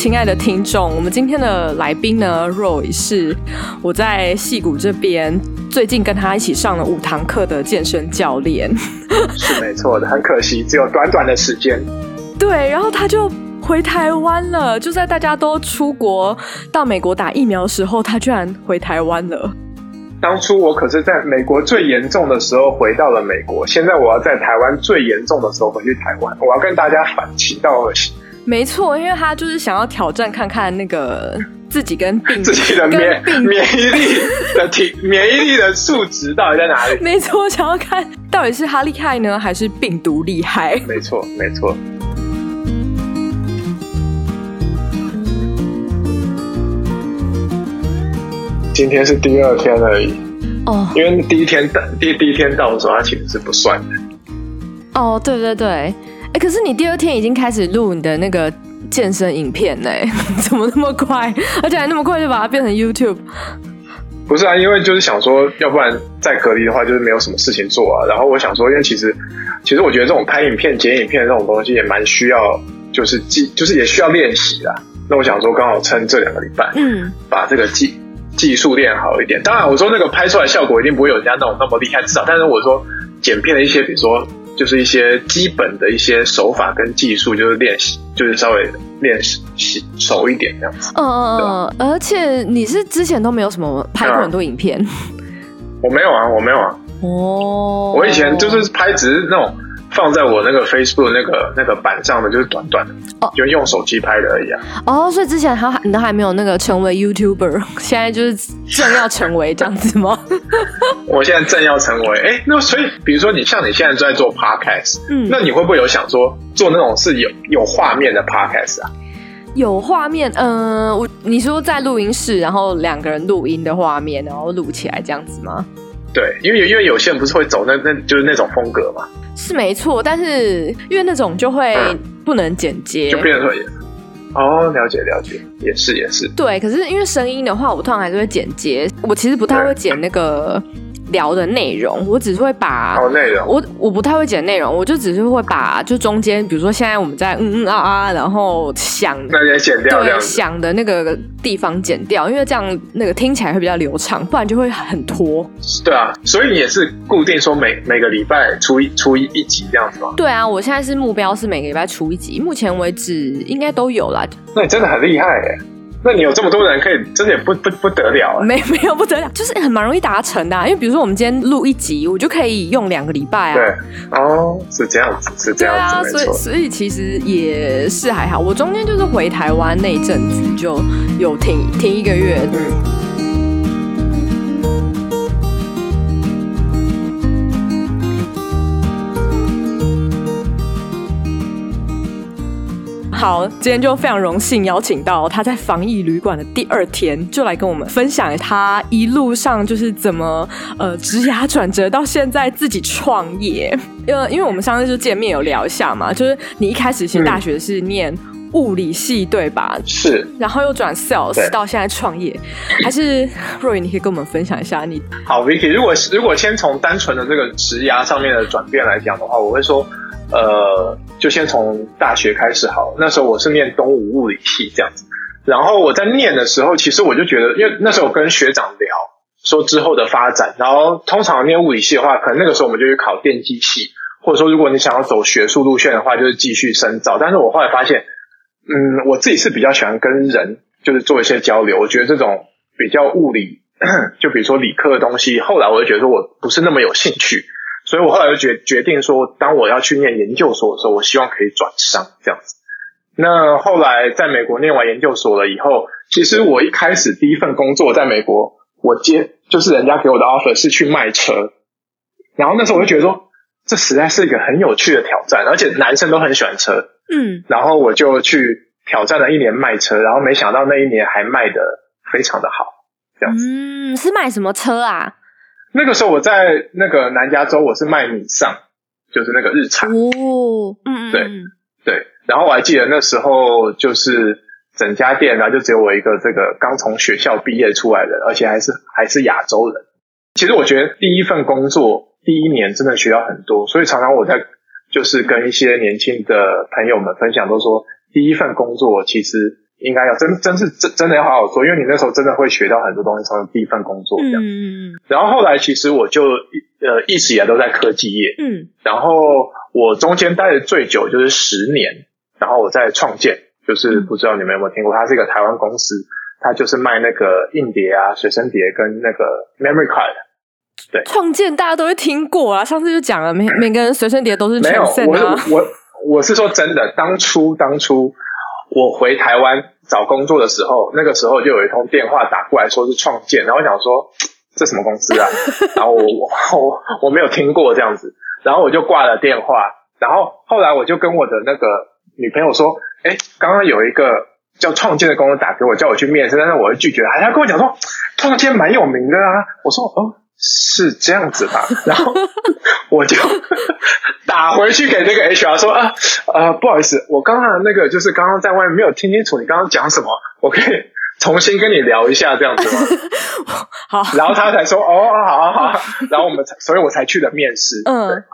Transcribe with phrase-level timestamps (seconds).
[0.00, 3.36] 亲爱的听众，我们今天的来宾呢，Roy 是
[3.82, 5.38] 我在戏谷这边
[5.70, 8.74] 最近跟他一起上了五堂课的健身教练。
[9.36, 11.78] 是没错的，很可惜只有短短的时间。
[12.40, 16.34] 对，然后他就回台湾了，就在大家都出国
[16.72, 19.52] 到美国打疫苗的时候，他居然回台湾了。
[20.18, 28.14] 当初我可是在美国最严重的时候回到了美国，现在我要在台湾最严重的时候回去台湾，我要跟大家反其道而行。
[28.44, 31.38] 没错，因为他就是想要挑战看看那个
[31.68, 34.18] 自己跟病自己的免免疫力
[34.54, 36.98] 的体免疫力的数值到底在哪里？
[37.04, 40.80] 没错，想要看到底是他厉害呢，还是病毒厉害？
[40.88, 41.76] 没错，没错。
[48.74, 50.14] 今天是第二天而已
[50.64, 53.96] 哦，因为第一天到第第一天到的时候，他其实是不算的。
[54.94, 55.94] 哦，对对对。
[56.32, 58.52] 哎，可是你第二天已经开始录你的那个
[58.90, 59.90] 健身影片呢？
[60.40, 61.32] 怎么那么快？
[61.62, 63.16] 而且还那么快就把它变成 YouTube？
[64.28, 68.06] 不是啊，因为就是想说，要不然再隔离的话，就是没有什么事情做啊。
[68.06, 69.12] 然后我想说，因为其实，
[69.64, 72.38] 其实我觉得这种拍影片、剪影片这种东西也蛮需要，
[72.92, 74.72] 就是技，就是也需要练习啦。
[75.08, 77.98] 那我想说，刚好趁这两个礼拜，嗯，把这个技
[78.36, 79.42] 技术练好一点。
[79.42, 82.86] 当然，我说那个拍出来效果一定不会有人家那种那么厉害，至少，但是我说
[83.20, 84.24] 剪片的一些，比如说。
[84.60, 89.42] 就是一些基本的一些手法跟技术，就是练习，就是稍微练习
[89.96, 90.92] 熟一点这样子。
[90.96, 94.78] 嗯嗯嗯，而且你是之前都没有什么拍过很多影片？
[95.82, 96.76] 我没有啊，我没有啊。
[97.00, 99.56] 哦，我以前就是拍，只是那种。
[99.90, 103.34] 放在我那个 Facebook 那个那个板上的就是短短的，oh.
[103.34, 104.60] 就用手机拍的而已啊。
[104.86, 110.18] 哦，oh, 所以之前还你都还没有那个成为 YouTuber，现在就是正要成为这样子吗？
[111.06, 118.90] 我现在正要成为，哎、欸，那所以比如说你像你现在在做 Podcast，嗯，那你会不会有想说做那种是有有画面的 Podcast 啊？
[119.56, 125.66] 有画面，嗯、呃，我你说在录音室，然后两个人录音的画面，然后录起来这样子吗？
[126.12, 129.08] 对，因为因为有些人不是会走那那就是那种风格嘛。
[129.36, 131.76] 是没错，但是因为那种就会
[132.24, 133.52] 不能剪接，嗯、就变成说
[134.34, 136.28] 哦，了解了解，也是也是。
[136.36, 138.88] 对，可是因为声音的话，我通常还是会剪接。
[139.02, 140.62] 我其实不太会剪那个。
[141.10, 155.48] 聊的内容，我只是会把哦内容，我我不太会剪内容，我就只是会把就中间，比如说现在我们在嗯嗯啊啊，然后想那也剪掉，对，想的那个地方剪掉，因为这样那个听起来会比较流畅，不然就会很拖。
[155.84, 160.12] 对啊，所以你也是固定说每每个礼拜出一出一一集这样子吗？
[160.16, 163.14] 对啊，我现在是目标是每个礼拜出一集，目前为止
[163.46, 164.26] 应该都有啦。
[164.54, 165.58] 那你真的很厉害耶！
[166.02, 168.42] 那你有这么多人可以，真的也不不不得了啊！
[168.42, 170.66] 没没有不得了，就是很蛮容易达成的啊。
[170.66, 173.54] 因为比如说我们今天录一集，我就可以用两个礼拜啊。
[173.54, 176.12] 对，哦，是这样子，是这样子。
[176.12, 178.38] 对啊，所以所以其实也是还好。
[178.38, 180.80] 我中间就是回台湾那一阵子就
[181.18, 182.38] 有停停一个月。
[182.52, 183.09] 嗯。
[193.20, 200.48] 好，今天就非常荣幸邀请到他在防疫旅馆的第二天，就来跟我们分享他一路上就是怎么
[200.78, 203.78] 呃职涯转折到现在自己创业。
[204.06, 208.16] 呃，因为我们上次就见面有聊一下嘛，就是你一开始其实大学是念
[208.52, 209.78] 物理系对吧？
[209.84, 212.34] 是，然后又转 sales 到现在创业，
[212.82, 213.28] 还是
[213.60, 215.02] Roy，你可以跟我们分享一下你。
[215.26, 219.86] 好，Vicky，如果如果先从单纯的这个职涯上面的转变来讲的话，我会说。
[220.32, 222.94] 呃，就先从大学开始好。
[222.98, 225.04] 那时候我是念东吴物理系这样子，
[225.44, 228.88] 然后我在念的时候，其实我就觉得，因为那时候我跟学长聊
[229.42, 233.90] 说之后的发展，然后通常念物理系的话，可能那个时候我们就去考电机系，
[234.22, 237.18] 或者说如果你想要走学术路线的话，就是继续深造。
[237.18, 238.04] 但是我后来发现，
[238.68, 242.46] 嗯，我自己是比较喜欢跟人就是做一些交流，我觉得这种
[242.78, 243.62] 比较物理，
[244.20, 247.46] 就比如说理科的东西，后来我就觉得说我不是那么有兴趣。
[247.90, 252.54] 所以我后来就决决定说，当我要去念研究所的时候，我希望可以转商这样子。
[253.16, 261.52] 那后来在美国念完研究所了以后，其实我一开始第一份工作在美国，我接就是人家给我的 offer 是去卖车，
[262.36, 263.24] 然后那时候我就觉得说，
[263.66, 271.60] 这实在是一个很有趣的挑战，而且男生都很喜欢车，嗯，然后我就去挑战了一年卖车，然后没想到那一年还卖的
[272.12, 272.66] 非常的好，
[273.18, 273.44] 这样子。
[273.48, 275.16] 嗯，是卖什么车啊？
[275.72, 278.56] 那个时候我在那个南加州，我是卖米上，
[279.12, 279.90] 就是那个日产。
[279.90, 281.22] 哦，嗯，对
[281.84, 282.06] 对。
[282.26, 284.40] 然后我还记得那时候就是
[284.76, 289.84] 整家店呢，就只有我一个这个刚从学校毕业出来的，而且还是还是亚洲人。
[290.34, 294.44] 其实我觉得第一份工作第一年真的学到很多，所以常常我在
[294.90, 299.58] 就是跟一些年轻的朋友们分享，都说第一份工作其实。
[299.80, 304.42] 应该要真真是真真的要好好做，因为你那时候真的会学到很多东西，从第一份工作这样。
[304.42, 308.34] 嗯，然后后来其实我就呃一直以来都在科技业。
[308.38, 308.68] 嗯。
[308.82, 312.04] 然后我中间待的最久就是十年，
[312.38, 315.94] 然后我在创建，就是不知道你们有没有听过，它是一个台湾公司，
[316.40, 319.24] 它就是卖那个硬碟啊、随身碟跟那个
[319.58, 320.12] memory card。
[320.92, 321.02] 对。
[321.06, 324.60] 创建大家都会听过啊，上次就讲了，每每个人随身碟都是。
[324.60, 325.66] 没有，我我
[326.16, 328.14] 我是说真的，当初当初。
[328.72, 334.10] 我回台湾找工作的时候，那个时候就有一通电话打过来，说是创建，然后我想说
[334.56, 335.26] 这什么公司啊？
[335.76, 339.72] 然后我我我没有听过这样子，然后我就挂了电话。
[339.98, 341.66] 然后后来我就跟我的那个
[342.16, 344.26] 女朋友说，哎，刚刚有一个
[344.58, 347.02] 叫创建的公司打给我，叫我去面试，但是我拒绝。
[347.04, 347.76] 还他跟我讲说，
[348.16, 349.44] 创建蛮有名的啊。
[349.64, 350.16] 我说哦。
[350.42, 352.14] 是这样子吧， 然后
[352.90, 353.16] 我就
[354.26, 355.94] 打回去给那个 HR 说啊
[356.34, 360.08] 呃，不好意思，我刚刚那个就是刚刚在外面没有听清楚你刚刚讲什么，
[360.40, 360.74] 我可以
[361.18, 363.66] 重新跟你聊一下这样子吗？
[363.88, 367.82] 好，然后他才说哦，好好好，然后我们才，所以我才去了面试。
[367.86, 368.24] 嗯，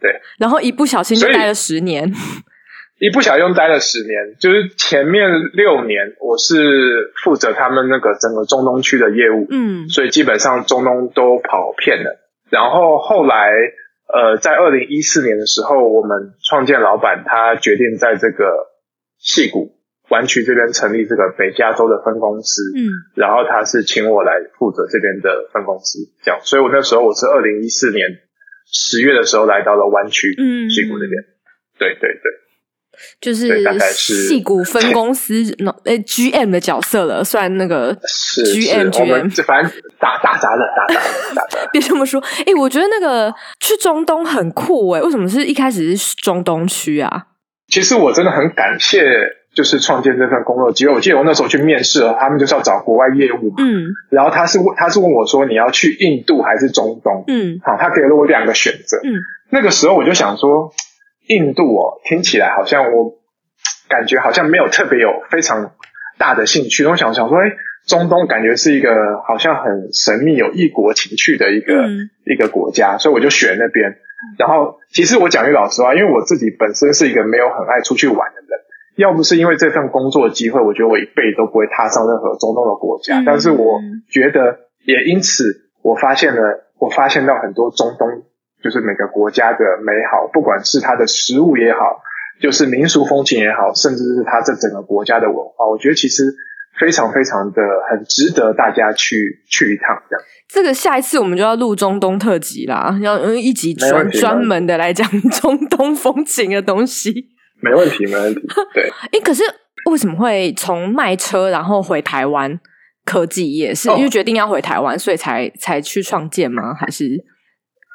[0.00, 2.12] 对，然后一不小心就待了十年。
[3.00, 12.23] 一不小心待了十年，就是前面六年我是负责他们那个整个中东区的业务，嗯，所以基本上中东都跑遍了。
[12.50, 13.50] 然后后来，
[14.06, 18.70] 呃，在二零一四年的时候，我们创建老板他决定在这个
[19.18, 19.72] 戏谷
[20.10, 26.40] 湾区这边成立这个北加州的分公司，嗯，然后他是请我来负责这边的分公司，这样。
[26.44, 28.06] 所以我那时候我是二零一四年
[28.66, 31.24] 十月的时候来到了湾区，嗯，戏谷那边，
[31.78, 32.43] 对对对。
[33.20, 41.00] 就是矽谷分公司那诶 GM 的角色了，算那个 GM GM，反正打打杂的打杂
[41.34, 41.58] 打杂。
[41.72, 47.26] 别这么说，哎、欸，我觉得那个去中东很酷诶，为什么是一开始是中东区啊？
[47.68, 49.02] 其实我真的很感谢，
[49.54, 50.92] 就是创建这份工作机会。
[50.92, 57.24] 我记得我那时候去面试了，他们就是要找国外业务嘛，嗯，然后他是问他是问我说，你要去印度还是中东？
[57.26, 59.14] 嗯，好，他给了我两个选择，嗯，
[59.50, 60.72] 那个时候我就想说。
[61.26, 63.14] 印度哦，听起来好像我
[63.88, 65.72] 感觉好像没有特别有非常
[66.18, 66.84] 大的兴趣。
[66.86, 67.52] 我想想说，哎，
[67.86, 68.90] 中东感觉是一个
[69.26, 73.96] 好像很神秘、有异国情趣的一个、嗯、一个国家，所以我就选那边。
[74.38, 78.60] 然后，其实我讲句老实话，因为我自己本身是一个没有很爱出去玩的人，
[78.96, 83.20] 要不是因为这份工作机会，我觉得我一辈子都不会踏上任何中东的国家。
[83.20, 83.80] 嗯、但是我
[84.10, 88.24] 觉得，也因此，我发现了，我发现到很多中东。
[88.64, 92.00] 就是每个国家的美好，不管是它的食物也好，
[92.40, 96.34] 就是民俗风情也好，甚至是它这整个国家的文化，我觉得其实
[96.80, 100.02] 非常非常的很值得大家去去一趟。
[100.08, 107.28] 这样，这个下一次我们就要录中东特辑啦，要用一集专专门的来讲 中东风情的东西。
[107.60, 108.40] 没问题，没问题。
[108.72, 109.42] 对， 哎，可是
[109.90, 112.58] 为什么会从卖车然后回台湾
[113.04, 113.74] 科技业？
[113.74, 116.72] 是因为决定要回台湾，所以才才去创建吗？
[116.72, 117.22] 还是？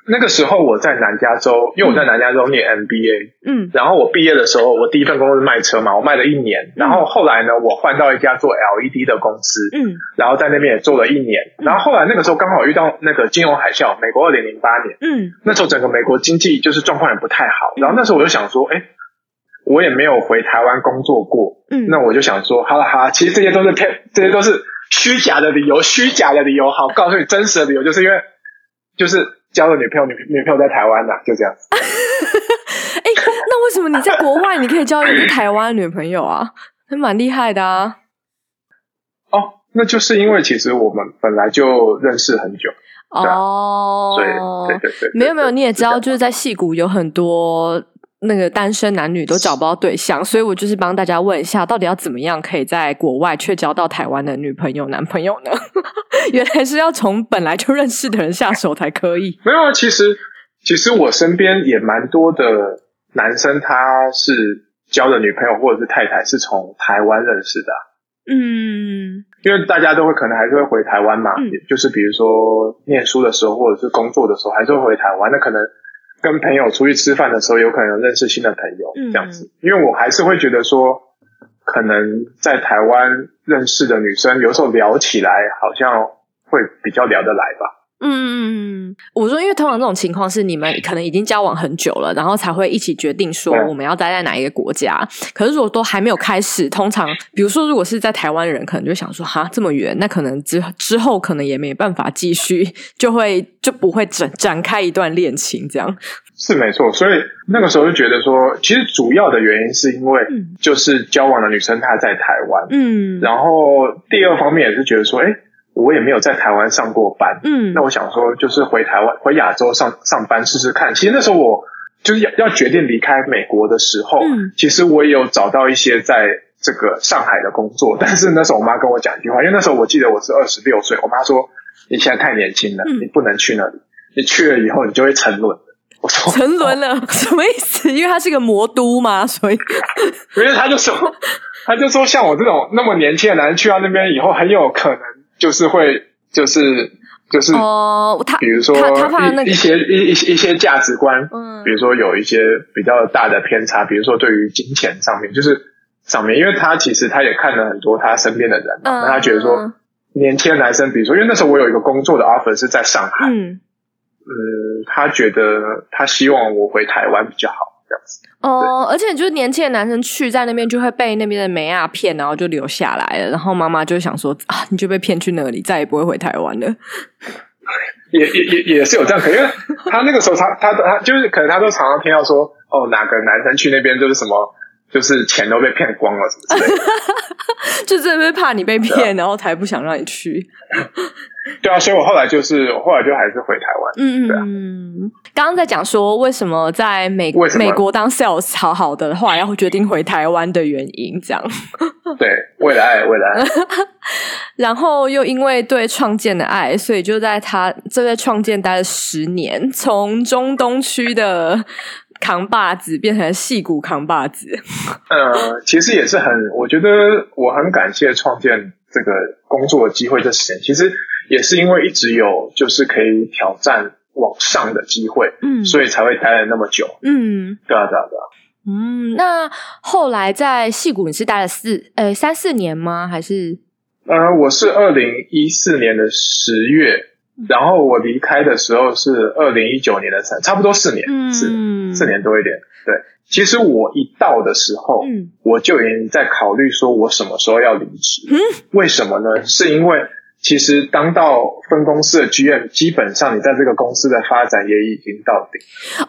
[0.09, 18.81] 那个时候我在南加州，因为我在南加州念 MBA，嗯，然后我毕业的时候，我第一份工作是卖车嘛，我卖了一年，然后后来呢，我换到一家做 LED 的公司，嗯，然后在那边也做了一年，然后后来那个时候刚好遇到那个金融海啸，美国二零零八年，嗯，那时候整个美国经济就是状况也不太好，然后那时候我就想说，哎，
[19.65, 28.21] 我也没有回台湾工作过，嗯，那我就想说，好了好了，其实这些都是骗，这些都是虚假的理由，虚假的理由，好，告诉你真实的理由，就是因为
[28.97, 29.38] 就是。
[29.51, 31.53] 交了女朋友，女女朋友在台湾呢，就这样。
[31.71, 33.13] 哎、欸，
[33.49, 36.53] 那为什么你在国外你可以交一个台湾的女朋友啊？
[36.87, 37.97] 还蛮厉害的啊。
[39.31, 42.69] 哦，那就是因为其实我们本来就认识很久
[43.09, 47.83] 哦，所以对对对，没有没有，你也知道，就是在戏谷有很多。
[48.21, 55.51] 那个单身男女都找不到对象，所以我就是帮大家问一下，到底要怎么样可以在国外却交到台湾的女朋友、男朋友呢？
[56.33, 59.39] 原来是要从本来就认识的人下手才可以。
[59.45, 60.17] 没有啊，其实
[60.63, 62.43] 其实我身边也蛮多的
[63.13, 64.33] 男生，他是
[64.89, 67.79] 交的女朋友或者是太太是从台湾认识的啊。
[68.31, 75.31] 嗯，因为大家都会可能还是会回台湾嘛，嗯就是比如说念书的时候或者是工作的时候，还是会回台湾。
[75.31, 75.61] 那可能
[76.21, 79.49] 跟朋友出去吃饭的时候，有可能认识新的朋友嗯这样子。
[79.61, 81.01] 因为我还是会觉得说，
[81.73, 86.07] 可能在台湾认识的女生，有时候聊起来好像
[86.45, 87.78] 会比较聊得来吧。
[88.01, 95.05] 嗯嗯嗯，我说，因为通常这种情况是你们可能已经交往很久了，然后才会一起决定说我们要待在哪一个国家。
[95.33, 102.65] 可是如果都还没有开始，通常比如说如果是在台湾人，可能就想说哈这么远，那可能之之后可能也没办法继续，
[102.97, 105.97] 就会就不会展展开一段恋情这样。
[106.37, 107.11] 是没错，所以
[107.49, 110.21] 那个时候就觉得说，其实主要的原因是因为
[110.61, 115.35] 就是交往的女生她在台湾，嗯，然后第二方面也是觉得说，哎。
[115.79, 120.93] 我也没有在台湾上过班，嗯，那我想说，就是回台湾、回亚洲上上班试试看。
[120.95, 121.63] 其实那时候我
[122.03, 126.27] 就是要要决定离开美国的时候，嗯，其实我也有找到一些在
[126.61, 131.49] 这个上海的工作，但是那时候我妈跟我讲一句话，因为那时候我记得我是二十六岁，我妈说
[131.89, 133.79] 你现在太年轻了，嗯，你不能去那里，
[134.15, 135.57] 你去了以后你就会沉沦。
[136.01, 137.91] 我说沉沦了，哦，什么意思？
[137.91, 139.57] 因为它是个魔都嘛，所以，
[140.37, 140.95] 因为他就说，
[141.65, 144.99] 他就说像我这种那么年轻的男人去到那边以后，很有可能。
[145.39, 146.91] 就是会，就是
[147.31, 152.37] 就是哦，他比如说他他怕那个一些一一些一些价值观，嗯，比如说有一些
[152.75, 155.61] 比较大的偏差，比如说对于金钱上面，就是
[156.03, 159.73] 上面，因为他其实他也看了很多他身边的人嘛，那、嗯、他觉得说
[160.13, 163.61] 年轻的男生，比如说，因为那时候我有一个工作的 offer 是在上海，嗯。
[164.31, 167.78] 嗯，他觉得他希望我回台湾比较好。
[167.89, 173.31] 这样子哦，而且就是年轻的男生去在那边就会被那边的美亚骗，然后就留下来了。
[173.31, 176.67] 然后妈妈就想说啊，你就被骗去那里，再也不会回台湾了。
[178.11, 179.49] 也也也也是有这样，可因为
[179.91, 184.55] 他那个时候他他他就是可能他都常常听到说哦，哪个男生去那边就是什么，
[184.91, 186.83] 就是钱都被骗光了什么之类的，
[187.85, 190.47] 就真的怕你被骗，然后才不想让你去。
[191.63, 193.93] 对啊，所以我后来就是，我后来就还是回台湾。
[193.97, 194.41] 嗯对啊。
[195.33, 201.43] 刚刚在讲说为什么在美美国当 sales 好好的话，然后决定回台湾的原因，这样。
[202.19, 202.29] 对，
[202.59, 203.45] 为了爱，为了爱。
[204.57, 211.63] 然后又因为对创建的爱，所以就在他这在创建待了十年，从中东区的
[212.19, 214.47] 扛把子变成戏骨扛把子。
[215.09, 216.89] 呃，其实也是很，我觉得
[217.35, 219.11] 我很感谢创建这个
[219.47, 220.91] 工作的机会这十年，其实。
[221.29, 228.25] 也是因为一直有就是可以挑战往上的机会，嗯，所以才会待了那么久，嗯，对啊，对啊，对啊，
[228.65, 229.47] 嗯，那
[229.79, 233.07] 后来在戏谷你是待了四呃三四年吗？
[233.07, 233.59] 还是？
[234.07, 236.97] 呃，我是二零一四年的十月，
[237.47, 241.47] 然后我离开的时候是二零一九年的三，差不多四年，嗯，四
[241.93, 242.55] 四年多一点。
[242.85, 248.37] 对，其实我一到的时候，嗯，我就已经在考虑说我什么时候要离职，嗯，
[248.71, 249.45] 为什么呢？
[249.45, 249.99] 是因为。
[250.41, 255.61] 其实当到分公司的 GM，基本上你在这个公司的发展也已经到顶。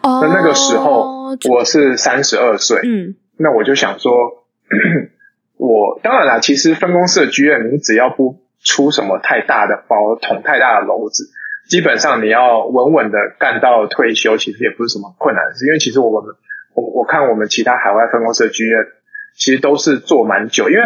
[0.03, 4.13] 哦，那那个时候我是三十二岁，嗯，那我就想说，
[5.59, 11.29] 我当然啦，其实分公司的 GM，你只要不出什么太大的包，捅太大的篓子，
[11.67, 15.65] 基本上你要稳稳的干到退休，其实也不是什么困难的事。
[15.65, 16.35] 因为其实我们，
[16.73, 18.87] 我我看我们其他海外分公司的 GM，
[19.35, 20.81] 其实都是做蛮久，因为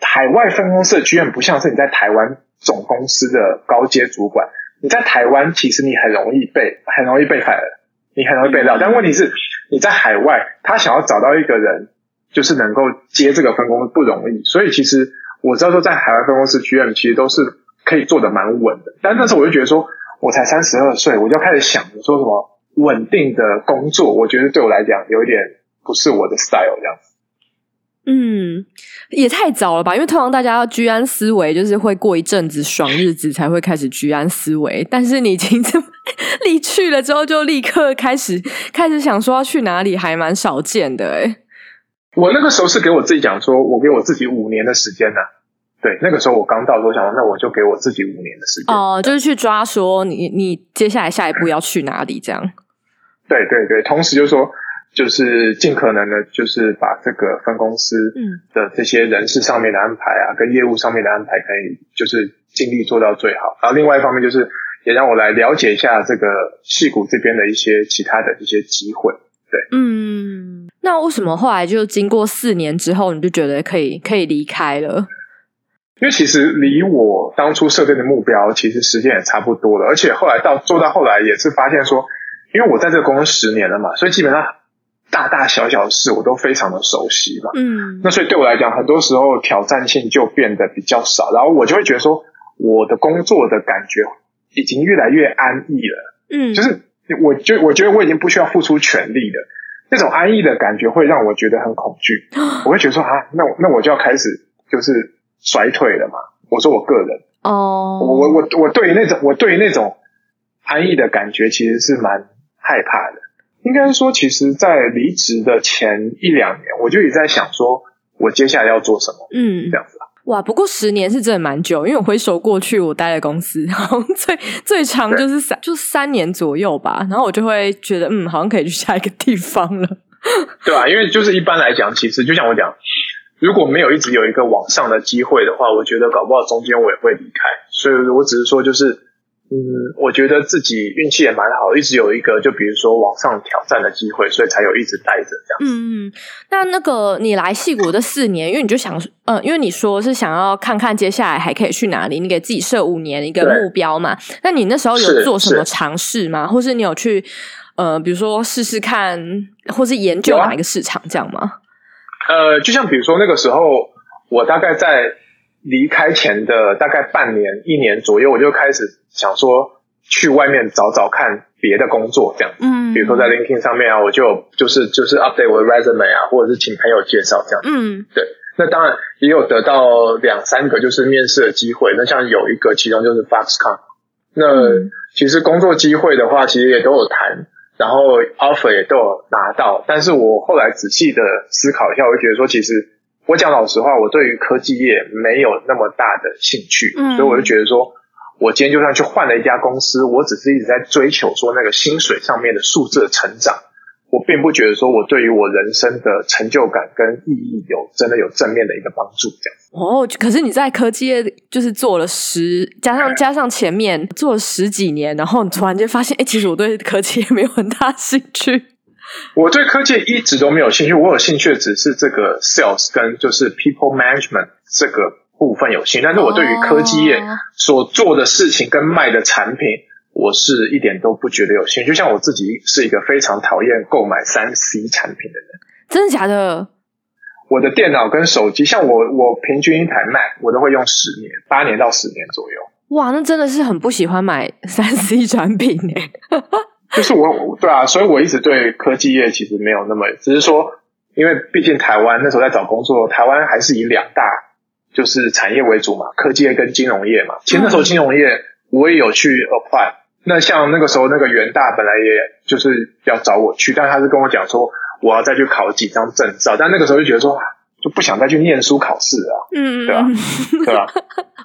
[0.00, 2.38] 海外分公司的 GM 不像是你在台湾。
[2.62, 4.50] 总公司的高阶主管，
[4.82, 7.78] 你在台湾其实你很容易被很容易被 fire，
[8.12, 8.76] 你很容易被撂。
[8.76, 9.32] 但问题是，
[9.70, 11.88] 你在海外，他想要找到一个人，
[12.34, 14.44] 就是能够接这个分工不容易。
[14.44, 15.10] 所以其实
[15.42, 17.42] 我知道说，在海外分公司 GM 其实都是
[17.84, 18.94] 可以做得蛮稳的。
[19.02, 19.86] 但那时候我就觉得说，
[20.20, 25.38] 我才三十二岁，我就开始想着说什么稳定的工作，我觉得对我来讲有一点
[25.82, 27.10] 不是我的 style 这样子。
[28.06, 28.64] 嗯，
[29.10, 29.94] 也太早了吧？
[29.94, 34.86] 因为通常大家要居安思危，就是会过一阵子爽日子才会开始居安思危。
[34.90, 35.86] 但是你已经这么
[36.44, 38.40] 离去了之后，就立刻开始
[38.72, 41.36] 开始想说要去哪里，还蛮少见的诶。
[42.16, 45.26] 我那个时候是给我自己讲说，我给我自己五年的时间呢、啊。
[45.82, 48.74] 对，那个时候我刚到的时候想说，那我就给我自己五年的时间。
[48.74, 52.42] 哦，就是去抓说你你接下来下一步要去哪里这样。
[53.28, 54.50] 对对对，同时就是说。
[54.92, 58.12] 就是尽可能的，就是把这个分公司
[58.52, 63.56] 的这些人事上面的安排啊，跟业务上面的安排，可以就是尽力做到最好。
[63.62, 64.50] 然后另外一方面，就是
[64.82, 66.26] 也让我来了解一下这个
[66.64, 69.14] 戏谷这边的一些其他的一些机会。
[69.50, 75.06] 对，嗯，那为什么后来就经过四年之后，你就觉得可以可以离开了？
[76.00, 82.06] 因为其实离我当初设定的目标，其实时间也差不多了，而且后来到做到后来也是发现说，
[82.54, 84.44] 因为我在这个公司十年了嘛，所以基本上。
[85.12, 87.50] 大大小小的事我都非常的熟悉嘛。
[87.56, 92.22] 嗯，那所以对我来讲，很多时候挑战性就变得比较少，然后我就会觉得说，
[92.58, 94.04] 我的工作的感觉
[94.54, 96.14] 已经越来越安逸了。
[96.30, 96.82] 嗯，就是
[97.22, 99.48] 我就我觉得我已经不需要付出全力了，
[99.90, 102.28] 那种安逸的感觉会让我觉得很恐惧。
[102.64, 106.18] 我会觉得说啊，那我那我就要开始就是衰退了嘛。
[106.48, 109.96] 我说我个人哦，我我我我对于那种我对于那种
[110.64, 113.20] 安逸的感觉其实是蛮害怕的。
[113.62, 117.82] 应该说，其实，在离职的前一两年，我就一直在想说，
[118.16, 119.28] 我接下来要做什么。
[119.34, 120.08] 嗯，这样子啊。
[120.24, 127.06] 哇，不过十年是真的蛮久，因为我回首过去，我待的公司， 然后最最长就是三，就三年左右吧。
[127.10, 129.88] 然后我就会觉得，嗯，好像可以去下一个地方了。
[130.64, 132.74] 对啊，因为就是一般来讲，其实就像我讲，
[133.38, 137.40] 如果没有一直有一个往上的机会的话，我觉得搞不好中间我也会离开。
[137.70, 139.09] 所以我只是说，就是。
[139.52, 139.58] 嗯，
[139.96, 145.74] 我觉得自己运气也蛮好，一直有一个就比如说往上挑战的机会，所以才有一直待着这样。
[145.74, 146.12] 嗯嗯，
[146.50, 154.16] 那那个你来戏谷的四年，因为你就想，呃，因为你说是想要看看接下来还可以去哪里，你给自己设五年一个目标嘛？
[154.44, 156.46] 那你那时候有做什么尝试吗？
[156.46, 157.24] 或是你有去
[157.74, 159.20] 呃，比如说试试看，
[159.74, 161.54] 或是研究哪一个市场这样吗？
[162.28, 163.90] 呃，就像比如说那个时候，
[164.28, 165.14] 我大概在。
[165.62, 172.54] 离开前的大概半年、一年左右，我就开始想说去外面找找看别的工作，这样。
[172.60, 177.62] 嗯，比如说在 LinkedIn 上面啊，我就就是就是 update 我的 resume 啊，或者是请朋友介绍这样。
[177.64, 178.24] 嗯，对。
[178.56, 181.94] 那当然也有得到两三个就是面试的机会。
[181.96, 183.80] 那像有一个，其中就是 Foxconn。
[184.34, 184.44] 那
[185.14, 189.84] 其实工作机会的话，其实也都有谈，然后 offer 也都有拿到。
[189.86, 192.88] 但是我后来仔细的思考一下，我就觉得说，其实。
[193.30, 197.94] 我讲老实话，我对于科技业没有那么大的兴趣，嗯，所以我就觉得说，
[198.40, 203.54] 我今天就算去换了一家公司，我只是一直在追求说那个薪水上面的数字的成长，
[204.10, 209.56] 我并不觉得说我对于我人生的成就感跟意义有真的有正面的一个帮助，这样。
[209.78, 218.60] 哦，可是你在科技业就是做了十，加上加上前面做了十几年，然后你突然间发现，哎，其实我对科技业没有很大兴趣。
[219.34, 227.22] 我对科技一直都没有兴趣，我有兴趣的只是这个 sales 跟就是 people management 这个部分有兴趣，但是我对于科技业
[227.54, 229.66] 所做的事情跟卖的产品，
[230.12, 231.88] 我是一点都不觉得有兴趣。
[231.88, 235.48] 就像我自己是一个非常讨厌购买三 C 产品的人，
[235.88, 236.68] 真的假的？
[237.48, 242.60] 我的电脑跟手机，像我我平均一台 Mac 我都会用十年，八年到十年左右。
[242.90, 246.10] 哇，那真的是很不喜欢买三 C 产品耶。
[246.92, 250.72] 就是我，对啊，所以我一直对科技业其实没有那么，只是说，
[251.14, 254.22] 因为毕竟台湾那时候在找工作，台湾还是以两大
[254.92, 257.36] 就是产业为主嘛，科技业跟金融业嘛。
[257.44, 267.38] 其实那时候金融业我也有去 apply，那像那个时候那个元大本来也就是要找我去，但他是跟我讲说我要再去考几张证照，但那个时候就觉得说
[267.80, 270.06] 就不想再去念书考试啊，嗯，对吧？
[270.66, 270.86] 对吧？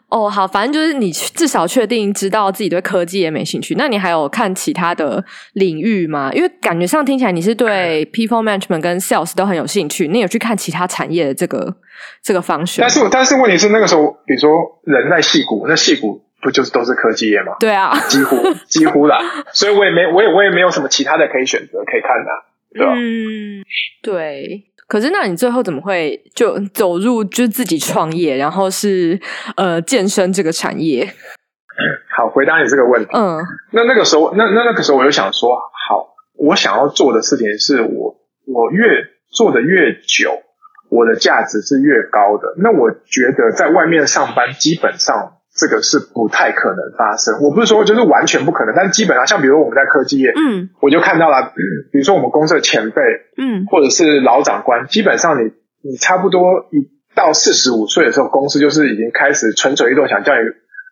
[0.07, 3.75] 哦，好，反正就是你至少确定知道自己对科技也没兴趣。
[3.75, 6.31] 那你还有看其他的领域吗？
[6.33, 10.07] 因为感觉上听起来你是对 people management 跟 sales 都很有兴趣。
[10.07, 11.75] 你有去看其他产业的这个
[12.21, 12.83] 这个方向？
[12.83, 14.49] 但是但是问题是那个时候，比如说
[14.83, 17.53] 人在戏谷，那戏谷不就是都是科技业吗？
[17.59, 18.37] 对啊，几乎
[18.69, 19.17] 几乎啦。
[19.53, 22.31] 所以我也没我也我也没有什么其他的可以选择可以看的，
[22.73, 22.93] 对吧？
[22.95, 23.65] 嗯，
[24.03, 24.65] 对。
[24.87, 29.19] 可是，那你最后怎么会就走入就自己创业，然后是
[29.57, 31.05] 呃健身这个产业？
[32.15, 33.09] 好，回答你这个问题。
[33.13, 33.43] 嗯，
[33.73, 35.57] 那那个时候，那那那个时候，我就想说，
[35.89, 38.87] 好，我想要做的事情是我我越
[39.31, 40.41] 做的越久，
[40.89, 42.55] 我的价值是越高的。
[42.57, 45.34] 那我觉得在外面上班，基本上。
[45.55, 47.39] 这个是不太可能发生。
[47.41, 51.61] 我不是说就是完全不可能，但是基本上，像比如我们在科技业，嗯，我就看到了，嗯，
[51.93, 53.01] 比如说我们公司的前辈，
[53.37, 60.39] 嗯，或者是老长官，基本上你你差不多一到四十五岁的时候，公司就是已经开始蠢蠢欲动，想叫你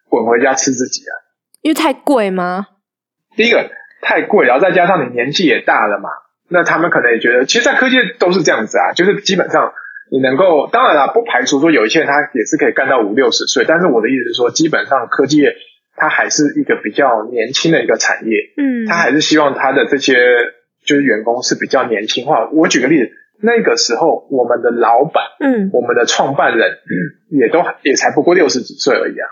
[0.09, 1.13] 滚回家吃自己啊。
[1.61, 2.67] 因为太贵吗？
[3.35, 3.69] 第一个
[4.01, 6.09] 太贵，然后再加上你年纪也大了嘛，
[6.49, 9.73] 那他们可能也觉得，其实，在科技业都是这样子啊，就是基本上。
[10.11, 15.55] 你能够，当然了，不排除说有一些人他也是可以干到五六十岁，但是我的意思是说，基本上科技业
[15.95, 20.15] 它还是一个比较年轻的一个产业，嗯，他还是希望他的这些
[20.85, 22.49] 就是员工是比较年轻化。
[22.51, 23.11] 我举个例子，
[23.41, 29.25] 那个时候我们的老板，嗯，我们的创办人，嗯，也都也才不过六十几岁而已啊，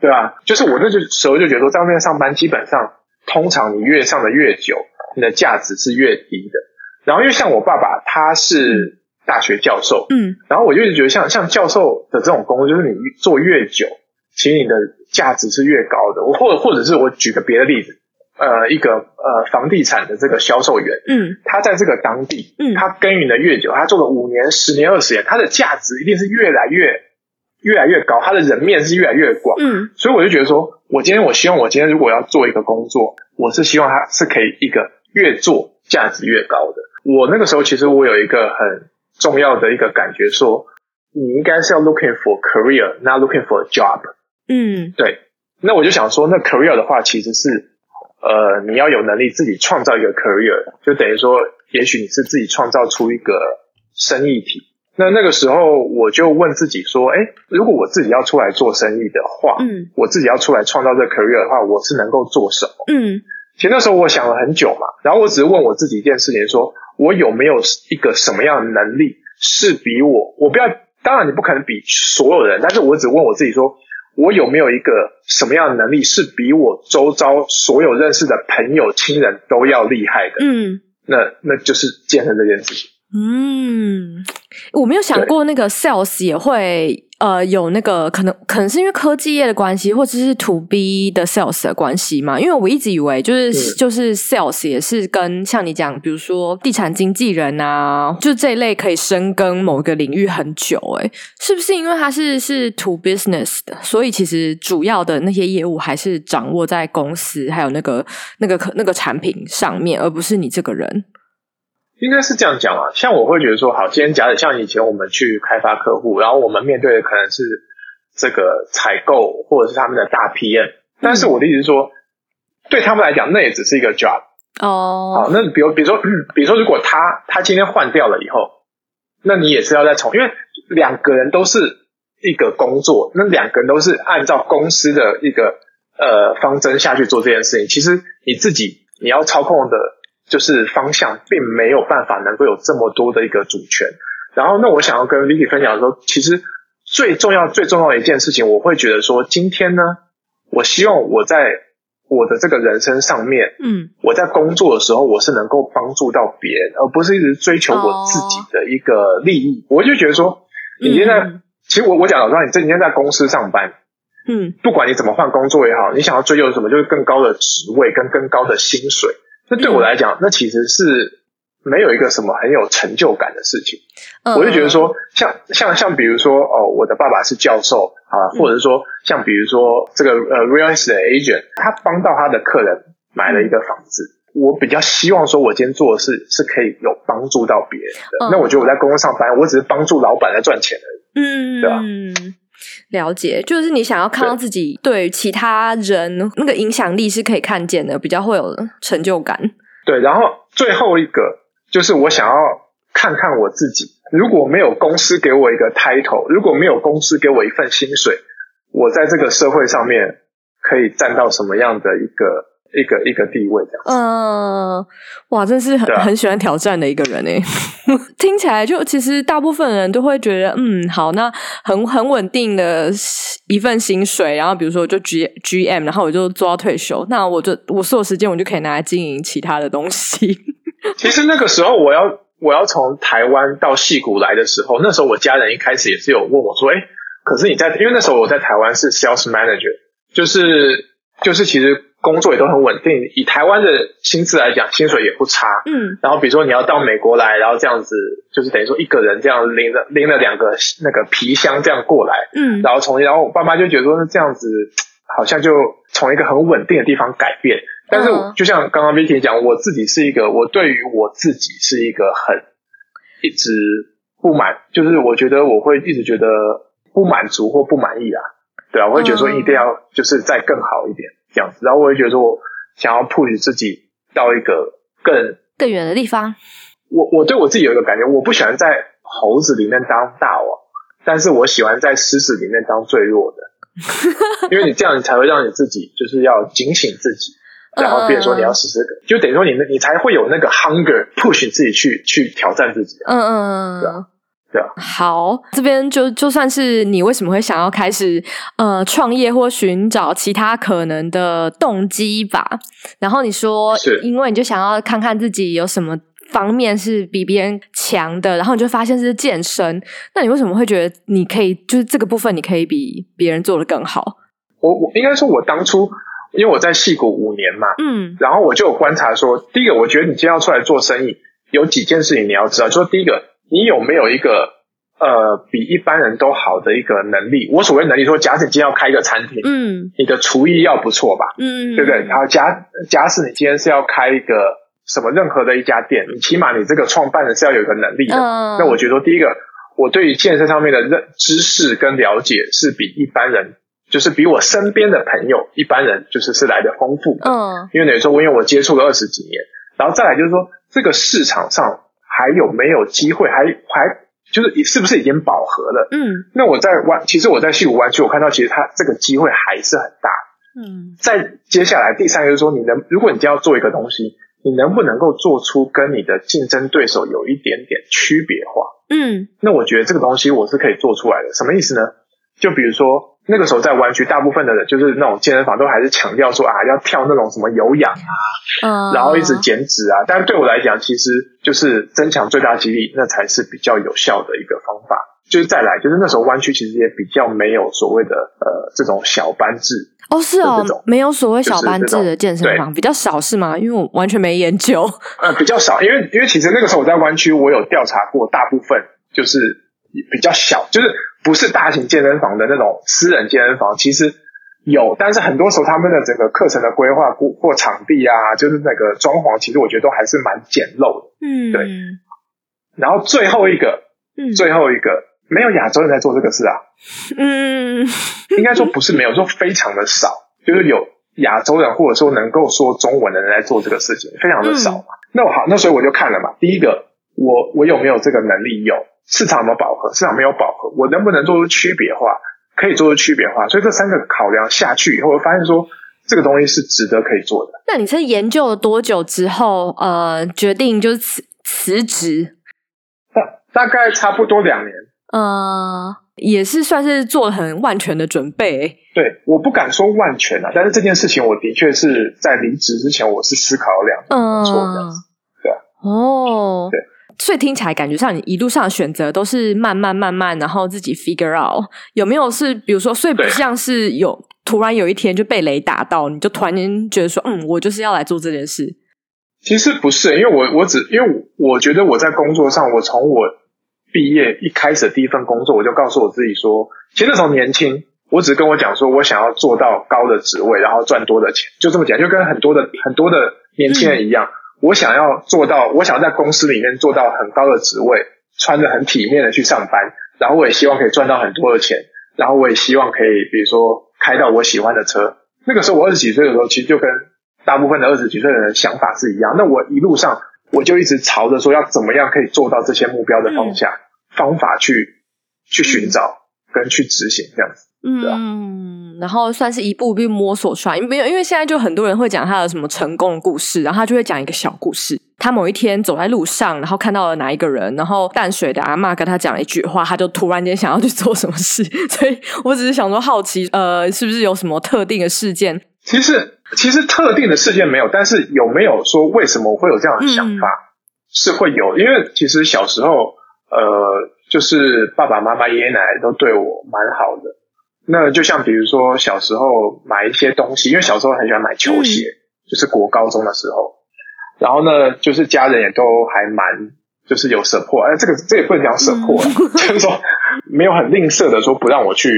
[0.00, 0.36] 对吧？
[0.46, 2.92] 就是我那时候就觉得说，在外面上班，基本上
[3.26, 4.76] 通常你越上的越久，
[5.16, 6.58] 你的价值是越低的。
[7.04, 9.01] 然后因为像我爸爸，他是。
[9.24, 13.86] 大学教授，嗯，然后我就觉得像像教授的这种工作，就是你做越久，
[14.34, 14.74] 其实你的
[15.12, 16.24] 价值是越高的。
[16.24, 17.98] 我或者或者是我举个别的例子，
[18.38, 27.00] 呃一个呃房地产的这个销售员，嗯，他在这个当地，嗯，他耕耘的越久，他做了五年、十年、二十年，他的价值一定是越来越
[27.62, 36.82] 越来越高，他的人面是越来越广，嗯，所以我就觉得说，我今天我希望我今天如果要做一个工作，我是希望他是可以一个越做价值越高的。
[37.04, 40.66] 我那个时候其实我有一个很重要的一个感觉说，
[41.14, 44.00] 你应该是要 looking for career，not looking for a job。
[44.48, 45.18] 嗯，对。
[45.60, 47.48] 那我就想说，那 career 的话，其实是
[48.20, 51.38] 呃，你要有能力自己创造一个 career，就等于说，
[51.70, 53.32] 也许你是自己创造出一个
[53.94, 54.68] 生意体。
[54.96, 57.16] 那那个时候，我就问自己说，哎，
[57.48, 62.84] 如果我自己要出来做生意的话，嗯，我自己要出来创造这个 career 的话，我是能够做什么？
[62.92, 63.22] 嗯，
[63.56, 70.64] 其实那时候我想了很久嘛，然后我只是问我自己一件事情，说我有没有一个什么样的能力是比我，我不要。
[71.04, 73.74] 当然，你不可能比所有人，但是我只问我自己说，
[74.14, 74.92] 我有没有一个
[75.26, 80.36] 什么样的能力是比我周遭所有认识的朋友、亲人都要厉害的？
[80.44, 82.88] 嗯，那那就是健身这件事情。
[83.12, 84.24] 嗯，
[84.74, 92.40] 我没有想过那个 sales 也会呃有那个可能，可能是因为科技业的关系，或者是 to B 的 sales 的关系嘛？
[92.40, 100.76] 因为我一直以为就是、嗯、就是 sales 也是跟像你讲，比如说地产经纪人啊，就这一类可以深耕某个领域很久。
[100.98, 108.04] 诶，是不是因为它是是 to business 的，所以其实主要的那些业务还是掌握在公司还有那个
[108.38, 111.04] 那个可那个产品上面，而不是你这个人。
[112.02, 117.44] 应该是这样讲啊，像我会觉得说，好，今天假设像以前我们去开发客户，然后我们面对的可能是
[118.16, 121.92] 这个采购或者是他们的大 PM，但是我的意思是说，
[122.70, 124.20] 对他们来讲，那也只是一个 job
[124.60, 125.14] 哦。
[125.14, 126.02] 好，那比如比如说，
[126.34, 128.50] 比如说， 如果他他今天换掉了以后，
[129.22, 130.32] 那你也是要再重，因为
[130.70, 131.60] 两个人都是
[132.20, 135.54] 一个工作，那两个人都是按照公司的一个
[135.96, 139.76] 呃方针下去做这件事情，其实你自己你要操控的。
[140.28, 143.88] 就是方向并没有办法能够有这么多的一个主权，
[144.34, 146.42] 然后那我想要跟 Vicky 分享的说，其实
[146.84, 149.82] 最重要最重要的一件事情，我会觉得说，今天呢，
[150.50, 151.52] 我希望我在
[152.08, 159.64] 我的这个人生上面，嗯，我在工作的时候，我是能够帮助到别人，而不是一直追求我自己的一个利益。
[159.68, 160.46] 我就觉得说，
[160.80, 163.72] 你现在，其实我我讲老实话，你这几天在公司上班，
[164.28, 169.10] 嗯，不管你怎么换工作也好，你想要追求什么，就是更高的职位跟更高的薪水。
[169.52, 171.20] 那对我来讲，那其实是
[171.62, 173.80] 没有一个什么很有成就感的事情。
[174.24, 188.26] 嗯、我就觉得说，像像像比如说，哦，我的爸爸是教授啊，或者是说，像比如说这个呃，real estate agent，他帮到他的客人买了一个房子，嗯、我比较希望说，我今天做的事是可以有帮助到别人的。
[188.26, 191.00] 嗯、那我觉得我在公司上班，我只是帮助老板来赚钱而已。
[191.14, 191.76] 嗯，对吧？
[192.90, 199.38] 了解，就是你想要看到自己对其他人那个影响力是可以看见的，比较会有成就感。
[199.84, 201.38] 对，然后最后一个
[201.70, 202.34] 就是我想要
[202.92, 208.18] 看看我自己，如果没有公司给我一个 title，如果没有公司给我一份薪水，
[208.70, 210.18] 我在这个社会上面
[210.60, 212.51] 可以站到什么样的一个。
[212.74, 214.86] 一个一个地位这样子，嗯，
[215.28, 217.42] 哇，真是很、啊、很喜欢挑战的一个人诶。
[218.18, 221.30] 听起来就其实大部分人都会觉得，嗯，好，那
[221.64, 222.90] 很很稳定的
[223.48, 230.38] 一份薪水，然后比如说就 G G M，然后我就做到退休，那我就我所有时间我就可以拿来经营其他的东西。
[230.96, 232.02] 其实那个时候我要
[232.40, 236.76] 我要从台湾到戏谷来的时候，那时候我家人一开始也是有问我说，哎，
[237.24, 239.76] 可是你在，因为那时候我在台湾是 Sales Manager，
[240.14, 240.86] 就是
[241.22, 241.91] 就是其实。
[242.02, 243.70] 工作也都很稳定，以台湾的
[244.02, 245.46] 薪资来讲，薪水也不差。
[245.64, 247.96] 嗯，然后比如说你要到美国来，然后这样子
[248.34, 250.50] 就是等于说一个人这样拎着拎了两个
[250.82, 254.48] 那个皮箱这样过来，嗯，然后从然后我爸妈就觉得说是这样子，
[255.16, 255.52] 好像就
[255.92, 257.60] 从一个很稳定的地方改变。
[257.88, 262.42] 但是就像刚刚 Vicky 讲，我自己是一个，我对于我自己是一个很
[263.22, 263.52] 一直
[264.20, 266.26] 不满，就是我觉得我会一直觉得
[266.94, 268.20] 不满足或不满意啊，
[268.72, 271.10] 对啊，我会觉得说一定要就是再更好一点。
[271.32, 272.38] 这样子，然后我也觉得说，我
[272.76, 276.34] 想要 push 自己到一个更更远的地方。
[276.90, 280.48] 我我对我自己有一个感觉，我不喜欢在猴子里面当大王，
[281.04, 283.38] 但是我喜欢在狮子里面当最弱的，
[284.52, 287.32] 因为你这样，你才会让你自己就是要警醒自己，
[287.80, 292.98] 然后变成说你要时时，就等于说你你才会有那个 hunger push 自己去去挑战自己。
[293.06, 293.80] 嗯嗯嗯。
[293.80, 294.06] 对啊，
[294.76, 298.22] 好，这边就就算是你为什么会想要开始
[298.56, 302.46] 呃创业或寻找其他可能的动机吧。
[302.98, 305.96] 然后你说，是因为你就想要看看自己有什么
[306.30, 309.82] 方面是比别人强的，然后你就发现是健身。
[310.14, 314.16] 那你为什么会觉得你可以就是这个部分你可以比别人做的更好？
[314.60, 315.90] 我我应该说，我当初
[316.32, 321.16] 因为我在戏谷五年嘛，嗯，然后我就有观察说，第一个，我觉得你今天要出来做生意，
[321.50, 324.48] 有几件事情你要知道，就是第一个，你有没有一个
[324.98, 327.50] 呃比一般人都好的一个能力？
[327.52, 332.02] 我所谓能力说，假设你今天要开一个餐厅，嗯，你的厨艺要不错吧，嗯，对不对？
[332.06, 338.16] 然后假假使你今天是要开一个什么任何的一家店，你起码你这个创办人是要有一个能力的。
[338.16, 339.36] 嗯，那我觉得，第一个，
[339.76, 343.56] 我对于健身上面的认知识跟了解是比一般人。
[343.90, 349.34] 就是比我身边的朋友一般人就是是来的丰富，嗯，因为等于说我因为我接触了二十几年，
[349.76, 351.80] 然后再来就是说这个市场上
[352.12, 355.88] 还有没有机会，还还就是是不是已经饱和了？
[355.90, 360.10] 嗯，那我在湾，其实我在矽谷湾区，我看到其实它这个机会还是很大。
[360.54, 368.66] 嗯，再接下来第三个就是说，你能如果你就要做一个东西，你能不能够做出跟你的竞争对手有一点点区别化？
[368.90, 371.32] 嗯，那我觉得这个东西我是可以做出来的。
[371.32, 371.92] 什么意思呢？
[372.38, 373.11] 就比如说。
[373.26, 378.12] 那个时候在湾区，大部分的人就是那种健身房都还是强调说啊，要跳那种什么有氧啊，
[378.66, 380.02] 嗯，然后一直减脂啊。
[380.08, 381.10] 但是对我来讲，其实
[381.42, 384.96] 就是增强最大肌力，那才是比较有效的一个方法。
[385.30, 389.76] 就是再来，就是那时候湾区其实也比较没有所谓的呃这种小班制
[390.10, 393.56] 哦，是哦，没有所谓小班制的健身房，比较少是吗？
[393.56, 394.82] 因为我完全没研究。
[395.22, 398.82] 呃，比较少，因为因为其实那个时候我在湾区，我有调查过，大部分
[399.14, 399.38] 就是
[400.10, 400.88] 比较小，就是。
[401.22, 404.14] 不是大型健身房的那种私人健身房，其实
[404.64, 411.10] 有，但是很多时候他们的整个课程的规划或或场地啊，就是那个装潢，其实我觉得都还是蛮简陋的。
[411.20, 411.66] 嗯，对。
[412.76, 413.82] 然后最后一个，
[414.16, 416.54] 嗯，最后一个，没有亚洲人在做这个事啊。
[417.18, 417.86] 嗯，
[418.38, 420.08] 应该说不是没有，说非常的少，
[420.46, 424.78] 就是有亚洲人或者说能够说中文的人在做这个事情，非常的少嘛。
[424.78, 426.34] 嗯，那我好，那所以我就看了嘛。
[426.40, 428.64] 第一个，我我有没有这个能力？
[428.64, 428.74] 有。
[429.06, 429.92] 市场有没有饱和？
[429.92, 432.00] 市场没有饱和，我能不能做出区别化？
[432.54, 433.48] 可以做出区别化。
[433.48, 435.66] 所以这三个考量下去以后，我发现说
[436.06, 437.52] 这个东西是值得可以做的。
[437.66, 442.36] 那你是研究了多久之后，呃，决定就是辞辞职？
[443.12, 444.74] 大大概差不多两年。
[445.12, 448.78] 呃，也是算是做了很万全的准备。
[448.94, 454.96] 对，我不敢说万全啊，但是这件事情我的确是在离职之前，我是思考了两年，嗯，做这样子。
[455.42, 455.58] 对啊。
[455.82, 456.68] 哦。
[456.70, 456.78] 对。
[457.18, 468.74] 所以听起来感觉上，你一路上的选择都是慢慢慢慢，然后自己 figure out 有没有是，比如说，所以不像是有突然有一天就被雷打到，你就突然间觉得说，嗯，我就是要来做这件事。
[469.40, 473.22] 其实不是，因为我我只因为我觉得我在工作上，我从我
[473.92, 483.16] 毕业一开始第一份工作，我就告诉我自己说，其实那时候年轻，我只是跟我讲说我想要做到高的职位，然后赚多的钱，就这么讲，就跟很多的很多的
[483.56, 484.24] 年轻人一样。
[484.24, 488.06] 嗯我想要做到，我想要在公司里面做到很高的职位，
[488.38, 491.78] 穿着很体面的去上班，然后我也希望可以赚到很多的钱，
[492.16, 495.16] 然后我也希望可以，比如说开到我喜欢的车。
[495.44, 496.88] 那个时候我二十几岁的时候，其实就跟
[497.44, 499.34] 大部分的二十几岁的人想法是一样。
[499.36, 500.22] 那我一路上
[500.52, 503.80] 我就一直朝着说要怎么样可以做到这些目标的方向、嗯、
[504.16, 505.02] 方法去
[505.44, 506.18] 去寻找
[506.52, 507.66] 跟去执行这样子。
[507.84, 507.98] 嗯，
[509.02, 514.96] 然后算是一步一步摸索出来，因为因为现在就很多人会讲他的什么成功的故事，然后他就会讲一个小故事。
[515.18, 521.64] 他某一天走在路上，然后看到了哪一个人，然后淡水的阿嬷跟他讲了一句话，他就突然间想要去做什么事。
[521.90, 525.60] 所以我只是想说好奇，呃，是不是有什么特定的事件？
[525.84, 530.46] 其实其实特定的事件没有，但是有没有说为什么我会有这样的想法？
[530.46, 530.62] 嗯、
[531.12, 532.88] 是会有，因为其实小时候，
[533.50, 537.41] 呃，就是爸爸妈妈、爷爷奶奶都对我蛮好的。
[537.92, 542.16] 那就像比如说小时候买一些东西，因为小时候很喜欢买球鞋，嗯、
[542.50, 543.74] 就是国高中的时候，
[544.38, 546.72] 然后呢，就是家人也都还蛮
[547.06, 550.00] 就是有 support，哎，这个这也不能讲 support，、嗯、 就是说
[550.50, 552.10] 没有很吝啬的说不让我去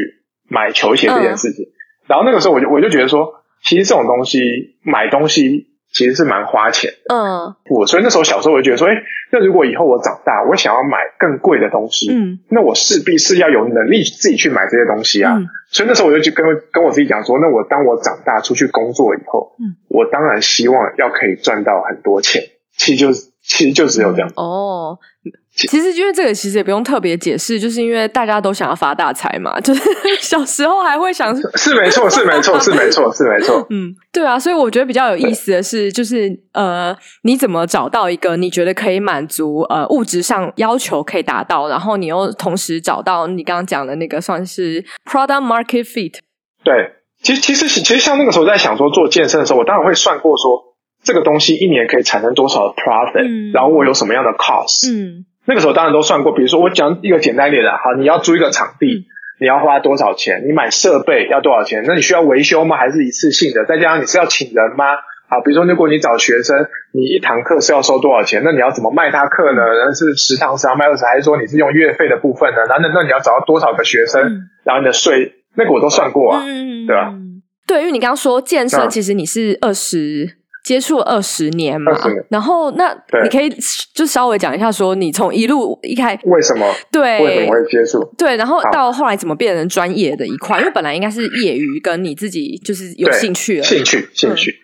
[0.48, 1.64] 买球鞋这件事情。
[1.64, 1.74] 嗯、
[2.06, 4.40] 然后那个时候我就我就觉得说，其实这种东西
[4.84, 5.73] 买东西。
[5.94, 8.92] 其实是蛮花钱的，嗯，我所以那时候小时候我就觉得说，哎，
[9.30, 22.42] 那如果以后我长大，我想要买更贵的东西，嗯，那我势必是要有能力自己去买这些东西啊，嗯，所以那时候我就去跟跟我自己讲说，那我当我长大出去工作以后，嗯，我当然希望要可以赚到很多钱，
[22.76, 24.98] 其实就是其实就只有这样，嗯，哦。
[25.56, 29.58] 其实，因为这个其实也不用特别解释，就是因为大家都想要发大财嘛。
[29.62, 29.82] 就是
[30.20, 33.64] 小时候还会想，是没错，是没错，是没错，是没错。
[33.70, 46.14] 嗯，对啊，所以我觉得比较有意思的是，就是呃，你怎么找到一个你觉得可以满足呃物质上要求可以达到，然后你又同时找到你刚刚讲的那个算是 product market fit。
[46.64, 55.26] 对，其实其实其实像那个时候在想说做健身的时候，我当然会算过说这个东西一年可以产生多少的 profit，嗯，然后我有什么样的 cost，嗯。
[55.46, 59.06] 那个时候当然都算过，比如说我讲一个简单一点的，好，你要租一个场地，
[59.38, 60.42] 你要花多少钱？
[60.46, 61.84] 你买设备要多少钱？
[61.86, 62.76] 那你需要维修吗？
[62.76, 63.64] 还是一次性的？
[63.64, 64.84] 再加上你是要请人吗？
[65.28, 68.42] 好，比如说如果你找学生，你一堂课是要收多少钱？
[68.44, 69.62] 那你要怎么卖他课呢？
[69.86, 72.58] 那是十堂是要卖二十，还是说你是用月费的部分呢？
[72.68, 74.22] 然后那那你要找到多少个学生？
[74.22, 77.14] 嗯、然后你的税那个我都算过啊，嗯、对吧？
[77.66, 80.36] 对，因为你刚刚说健身，其实你是二十。
[80.64, 81.92] 接触二十年嘛，
[82.30, 82.90] 然后那
[83.22, 83.54] 你可以
[83.92, 86.66] 就稍微讲一下，说你从一路一开为什么？
[86.90, 87.22] 对。
[87.22, 88.02] 为什么会接触？
[88.16, 90.58] 对，然后到后来怎么变成专业的一块？
[90.60, 94.54] 因为本来应该是业余，跟你自己就是有兴趣兴趣兴趣。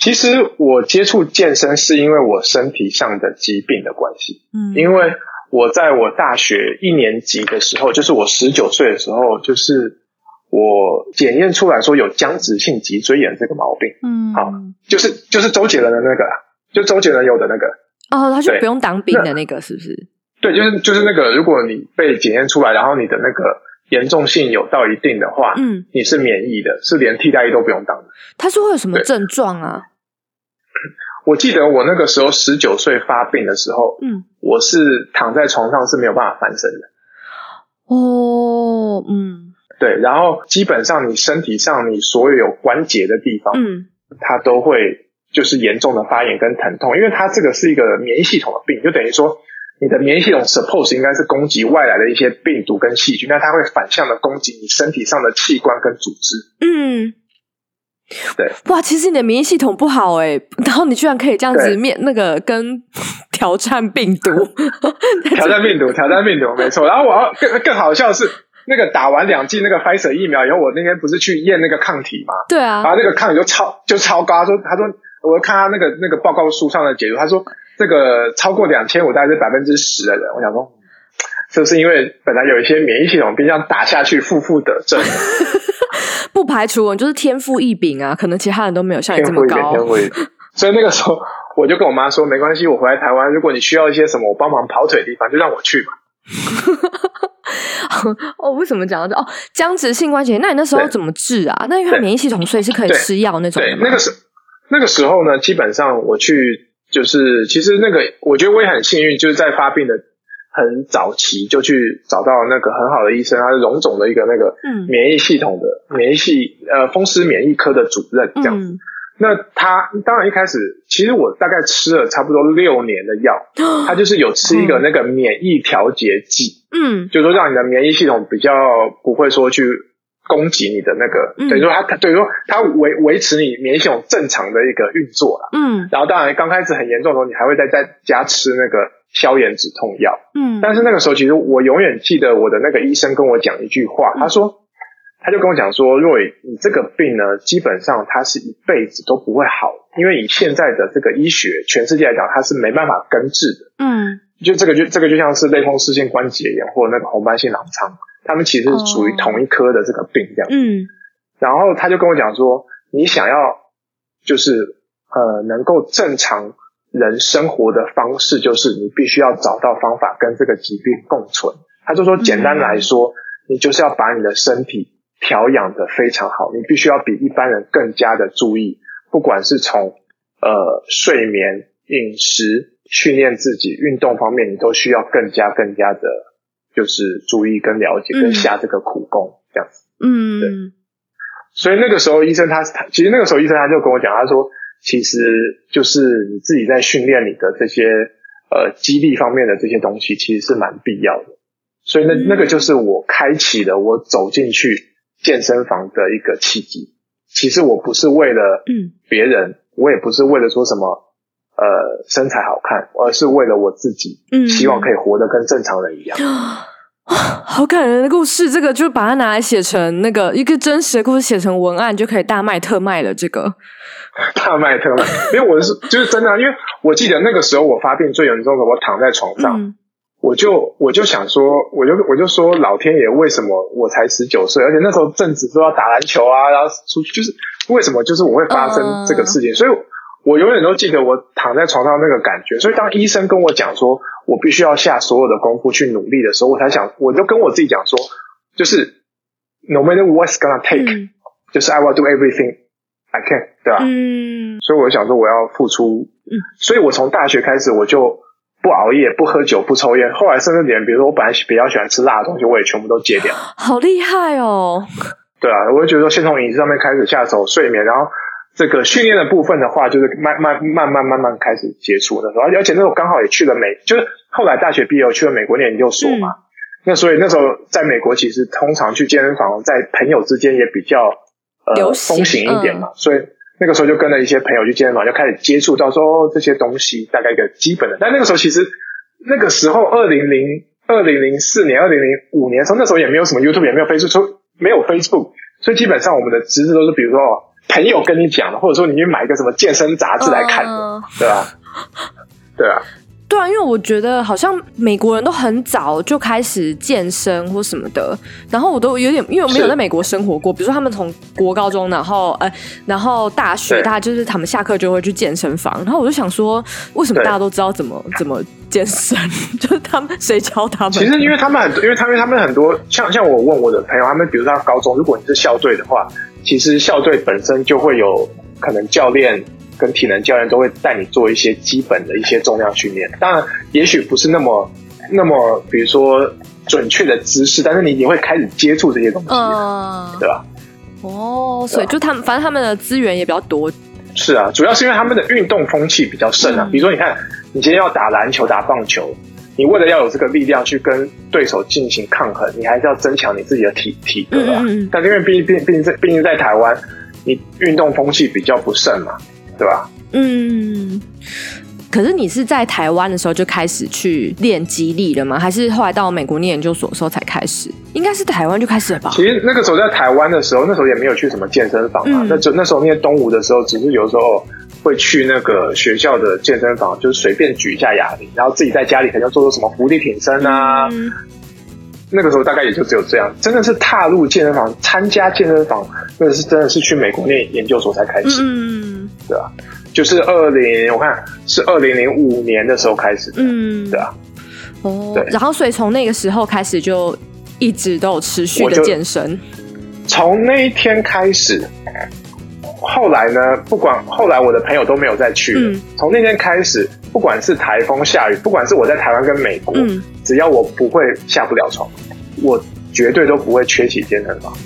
[0.00, 5.12] 其实我接触健身是因为我身体上的疾病的关系，嗯，因为
[5.50, 10.02] 我在我大学一年级的时候，就是我十九岁的时候，就是。
[10.50, 14.52] 我检验出来说有僵直性脊椎炎这个毛病，嗯，好，
[14.86, 16.24] 就是就是周杰伦的那个，
[16.72, 17.66] 就周杰伦有的那个，
[18.10, 20.08] 哦，他就不用当兵的那个，是不是？
[20.40, 28.04] 对，就是就是那个，如果你被检验出来，然后你的那个严重性有到一定的话，嗯，你是免疫的，是连替代役都不用当的。
[28.38, 29.82] 他说会有什么症状啊？
[31.24, 36.86] 我记得我那个时候十九岁发病的时候，嗯，我是躺在床上是没有办法翻身的。
[37.86, 39.45] 哦，嗯。
[39.78, 43.86] 对，然后基本上你身体上你所有有关节的地方，嗯，
[44.20, 49.38] 它都会就是严重的发炎跟疼痛，因为它这个是一个免疫系统的病，就等于说
[49.80, 56.36] 你的免疫系统 suppose 应该是攻击外来的一些病毒跟细菌，那它会反向的攻击你身体上的器官跟组织。
[56.64, 57.12] 嗯，
[58.38, 62.82] 对，哇，其实你的免疫系统不好哎，然后你居然可以这样子面那个跟
[63.30, 64.30] 挑战病毒，
[65.28, 66.86] 挑战病毒，挑战病毒，没错。
[66.86, 68.24] 然后我要更更好笑的是。
[68.66, 72.34] 那个打完两剂那个 Pfizer 疫苗以后，我那天不是去验那个抗体吗？
[72.48, 74.86] 对啊，然后那个抗体就超就超高，他说他说
[75.22, 77.44] 我看他那个那个报告书上的解读，他说
[77.78, 80.72] 这个超过两千五大概是百分之十的人，我想说
[81.50, 85.00] 是不是因为本来有一些免疫系统病这样打下去，负负得正？
[86.32, 89.70] 不排除你就是天赋异禀啊，可能其他人都没有像你这么高。
[89.70, 91.18] 天赋异禀，所以那个时候
[91.56, 95.92] 我就跟我妈说，没关系，我回来台湾，如果你需要一些什么我帮忙跑腿的地方，就让我去吧。
[98.38, 99.14] 哦，为什么讲到这？
[99.14, 101.66] 哦，僵直性关节，那你那时候怎么治啊？
[101.68, 103.68] 那因为他免疫系统，所以是可以吃药那种的。
[103.68, 104.10] 对，那个时
[104.68, 109.94] 那个时候呢，基本上我去就是，其实那个我觉得我也很幸运，就是在发病的
[110.52, 114.56] 很早期就去找到那个很好的医生，他是荣总的一个那个
[114.88, 118.72] 免疫系统的、嗯、免疫系呃风湿免疫科的主任这样子。
[118.72, 118.78] 嗯
[119.18, 123.32] 那他当然一开始，其实我大概吃了差不多六年的药，
[123.86, 128.52] 他就是有吃一个那个免疫调节剂，嗯，就是说让你的免疫系统比较
[129.02, 129.64] 不会说去
[130.28, 144.65] 攻击你的那个，嗯、等于说他等于说他维维持你免疫系统正常的一个运作了，嗯，然后当然刚开始很严重的时候，你还会再在家吃那个消炎止痛药，嗯，但是那个时候其实我永远记得我的那个医生跟我讲一句话，他说。
[145.26, 153.84] 他就跟我讲说，若你这个病呢，基本上它是一辈子都不会好，因为以现在的这个医学，全世界来讲，它是没办法根治的。
[153.84, 160.48] 嗯，就这个就这个就像是类风湿性关节炎或那个红斑性狼疮，他们其实是属于同一科的这个病这样。
[160.48, 160.86] 嗯，
[161.40, 163.34] 然后他就跟我讲说，你想要
[164.24, 164.76] 就是
[165.10, 166.54] 呃能够正常
[166.92, 171.56] 人生活的方式，就是你必须要找到方法跟这个疾病共存。
[171.84, 173.14] 他就说，简单来说，嗯、
[173.48, 174.92] 你就是要把你的身体。
[175.20, 178.78] 调养的非常好，你必须要比一般人更加的注意，
[179.10, 179.94] 不管是从
[180.40, 186.00] 呃睡眠、饮食、训练自己、运动方面，你都需要更加更加的，
[186.74, 189.86] 就是注意跟了解，跟下这个苦功这样子。
[190.04, 190.50] 嗯，对。
[191.54, 194.50] 所以那个时候医生他他其实那个时候医生他就跟我讲，他说
[194.82, 197.84] 其实就是你自己在训练你的这些
[198.50, 201.38] 呃肌力方面的这些东西，其实是蛮必要的。
[201.82, 204.95] 所以那那个就是我开启了我走进去。
[205.26, 206.94] 健身房的一个契机，
[207.26, 210.86] 其实我不是为了嗯别人，嗯、我也不是为了说什么
[211.56, 216.16] 呃身材好看，而是为了我自己，嗯，希望可以活得跟正常人一样。
[217.06, 217.12] 哇，
[217.44, 223.12] 好感人的故事，这个就把它拿来写成那个一个真实的故事，写成文案就可以大卖特卖了。
[223.12, 223.52] 这个
[224.32, 225.04] 大卖特卖，
[225.34, 229.60] 因为我是就是真的，因为我记得那个时候我发病最严重的，我躺在床上。
[229.60, 229.74] 嗯
[230.20, 237.32] 我就我就想说，我就我就说，老天爷为什么我才十九岁，而且那时候正值说要打篮球啊，然后出去就是
[237.72, 239.70] 为什么就是我会发生这个事情，uh、所以
[240.24, 242.58] 我永远都记得我躺在床上那个感觉。
[242.58, 247.98] 所以当医生跟我讲说我必须要下所有的功夫去努力的时候，我才想，我就跟我自己讲说，
[248.56, 249.04] 就是
[249.68, 251.10] no matter what's gonna take，、嗯、
[251.52, 252.56] 就是 I will do everything
[253.12, 253.78] I can，对吧？
[253.82, 254.58] 嗯。
[254.60, 256.34] 所以我就想说我要付出，嗯。
[256.58, 258.25] 所以我从大学开始我就。
[258.66, 260.12] 不熬夜、不喝酒、不抽烟。
[260.12, 263.32] 后来甚至连，比如说我本来比较喜欢吃辣的东西，我也全部都戒掉。
[263.56, 264.82] 好厉害哦！
[265.38, 268.10] 对啊，我就觉得说，先从饮食上面开始下手，睡眠，然后
[268.56, 276.30] 这个训练的部分的话，就是慢慢慢慢慢慢开始接触的时候，而且那时候刚好也去了美，就是后来大学毕业去了美国念研究所嘛。
[276.30, 276.42] 嗯、
[276.86, 280.98] 那所以那时候在美国，其实通常去健身房，在朋友之间也比较
[281.64, 283.20] 呃风行一点嘛，嗯、所以。
[283.58, 287.96] 那个时候就跟了一些朋友去健身房，就开始接触到说、哦、这些东西，大概一个基本的。
[288.00, 288.60] 但那个时候其实
[289.26, 297.20] 那个时候二零零二零零四年、二零零五年的时候，那时候也没有什么 YouTube，也没有 Facebook，没有 Facebook，所以基本上我们的知识都是比如说
[297.68, 301.44] 朋友跟你讲的，或者说你去买一个什么健身杂志来看的，呃、对吧？
[302.56, 302.82] 对啊。
[303.36, 308.18] 对啊，因为我觉得好像美国人都很早就开始健身或什么的，
[308.48, 310.50] 然后我都有点，因为我没有在美国生活过。
[310.50, 312.50] 比如说他们从国高中，然后呃，
[312.86, 316.64] 然后大学，大家就是他们下课就会去健身房，然后我就想说，
[316.94, 319.18] 为什么大家都知道怎么怎么健身？
[319.60, 320.92] 就是他们谁教他们？
[320.92, 326.08] 其实因为他们很多，因为他们他们很多，像像我问我的朋友，他们比如说他高中，如果你是校队的话，
[326.42, 328.26] 其实校队本身就会有
[328.58, 329.44] 可能教练。
[329.78, 334.70] 跟体能教练都会带你做一些基本的一些重量训练，当然也许不是那么
[335.10, 336.30] 那么，比如说
[336.66, 340.44] 准确的姿势，但是你你会开始接触这些东西，嗯，对吧？
[341.02, 343.70] 哦，所以就他们，反正他们的资源也比较多。
[344.14, 346.64] 是啊，主要是因为他们的运动风气比较盛啊。
[346.66, 347.16] 嗯、比如说，你看，
[347.52, 349.14] 你今天要打篮球、打棒球，
[349.56, 354.62] 你为了要有这个力量去跟对手进行抗衡，你还是要增强你自己的体体格啊。
[354.66, 356.76] 嗯嗯，但因为毕毕毕竟在毕竟在台湾，
[357.24, 359.12] 你运动风气比较不盛嘛。
[359.58, 359.90] 对吧？
[360.12, 361.00] 嗯，
[361.90, 365.38] 可是你是在台湾的时候就开始去练肌力了吗？
[365.38, 367.70] 还是后来到美国念研究所的时候才开始？
[367.92, 369.10] 应该是台湾就开始了吧？
[369.14, 372.22] 其实那个时候在台湾的时候，那时候也没有去什么健身房啊。
[372.22, 374.46] 嗯、那就那时候念东吴的时候，只是有时候
[374.82, 380.88] 会去那个学校的健身房，就是随便举一下哑铃，然后自己在家里可能要做做什么伏地挺身啊。
[380.92, 381.10] 嗯、
[382.10, 385.84] 那个时候大概也就只有这样，真的是踏入健身房、参加健身房，
[386.18, 388.40] 那是真的是去美国念研究所才开始。
[388.42, 388.85] 嗯。
[389.28, 389.50] 对啊，
[389.92, 394.14] 就是二零，我看是二零零五年的时候开始的，嗯，对啊，
[394.82, 397.16] 哦，对，然后所以从那个时候开始就
[397.58, 399.38] 一直都有持续的健身。
[400.06, 401.60] 从那一天开始，
[402.80, 405.70] 后来呢，不管后来我的朋友都没有再去了。
[405.72, 411.90] 嗯，从那天开始，不管是台风下雨，不管是我在台湾跟美国，嗯，只要我不会下不了床，
[412.42, 412.62] 我
[412.92, 414.56] 绝对都不会缺席健身房。